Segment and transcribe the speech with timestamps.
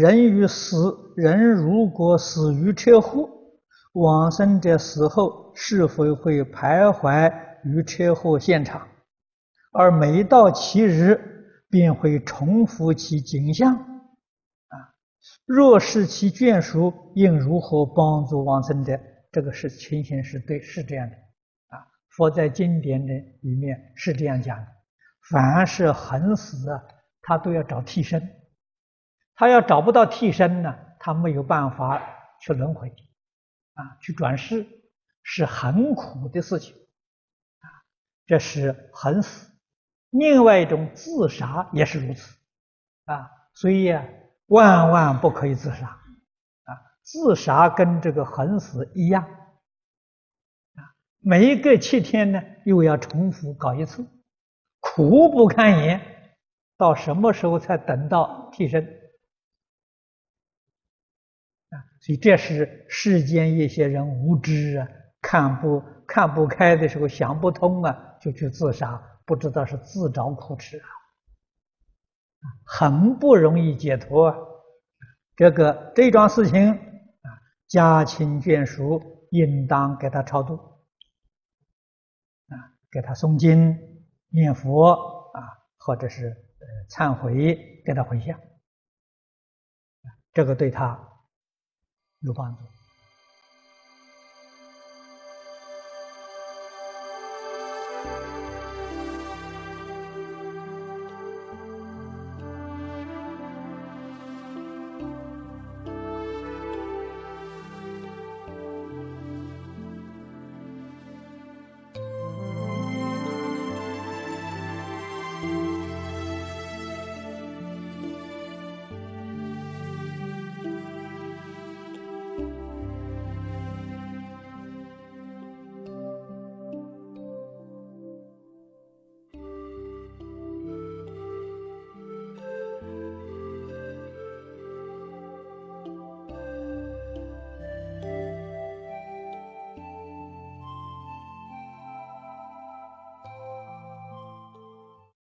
[0.00, 3.28] 人于死，人如果死于车祸，
[3.92, 7.30] 往生者死后是否会徘徊
[7.64, 8.88] 于车祸现场，
[9.72, 11.20] 而每到其日
[11.68, 13.76] 便会重复其景象？
[13.76, 14.76] 啊，
[15.44, 18.98] 若是其眷属，应如何帮助往生者？
[19.30, 21.14] 这个是情形是对，是这样的。
[21.14, 23.12] 啊，佛在经典的
[23.42, 24.66] 里面是这样讲的。
[25.30, 26.82] 凡是横死的，
[27.20, 28.26] 他都要找替身，
[29.40, 31.98] 他要找不到替身呢，他没有办法
[32.42, 32.94] 去轮回，
[33.72, 34.66] 啊，去转世，
[35.22, 37.64] 是很苦的事情，啊，
[38.26, 39.50] 这是横死。
[40.10, 42.36] 另外一种自杀也是如此，
[43.06, 44.04] 啊，所以啊，
[44.48, 50.84] 万万不可以自杀，啊，自杀跟这个横死一样，啊，
[51.18, 54.06] 每一个七天呢，又要重复搞一次。
[54.80, 55.98] 苦不堪言，
[56.76, 58.99] 到什么时候才等到替身？
[62.00, 64.88] 所以这是世间一些人无知啊，
[65.20, 70.88] 看不看不开的时候，想不通啊，就去自杀，不知道是自找苦吃啊，
[72.64, 74.36] 很不容易解脱啊。
[75.36, 77.28] 这个这桩事情啊，
[77.68, 80.56] 家亲眷属应当给他超度，
[82.48, 83.88] 啊，给他诵经。
[84.32, 84.92] 念佛
[85.34, 85.42] 啊，
[85.76, 88.38] 或者是呃忏悔，给他回向，
[90.32, 91.09] 这个对他
[92.20, 92.79] 有帮助。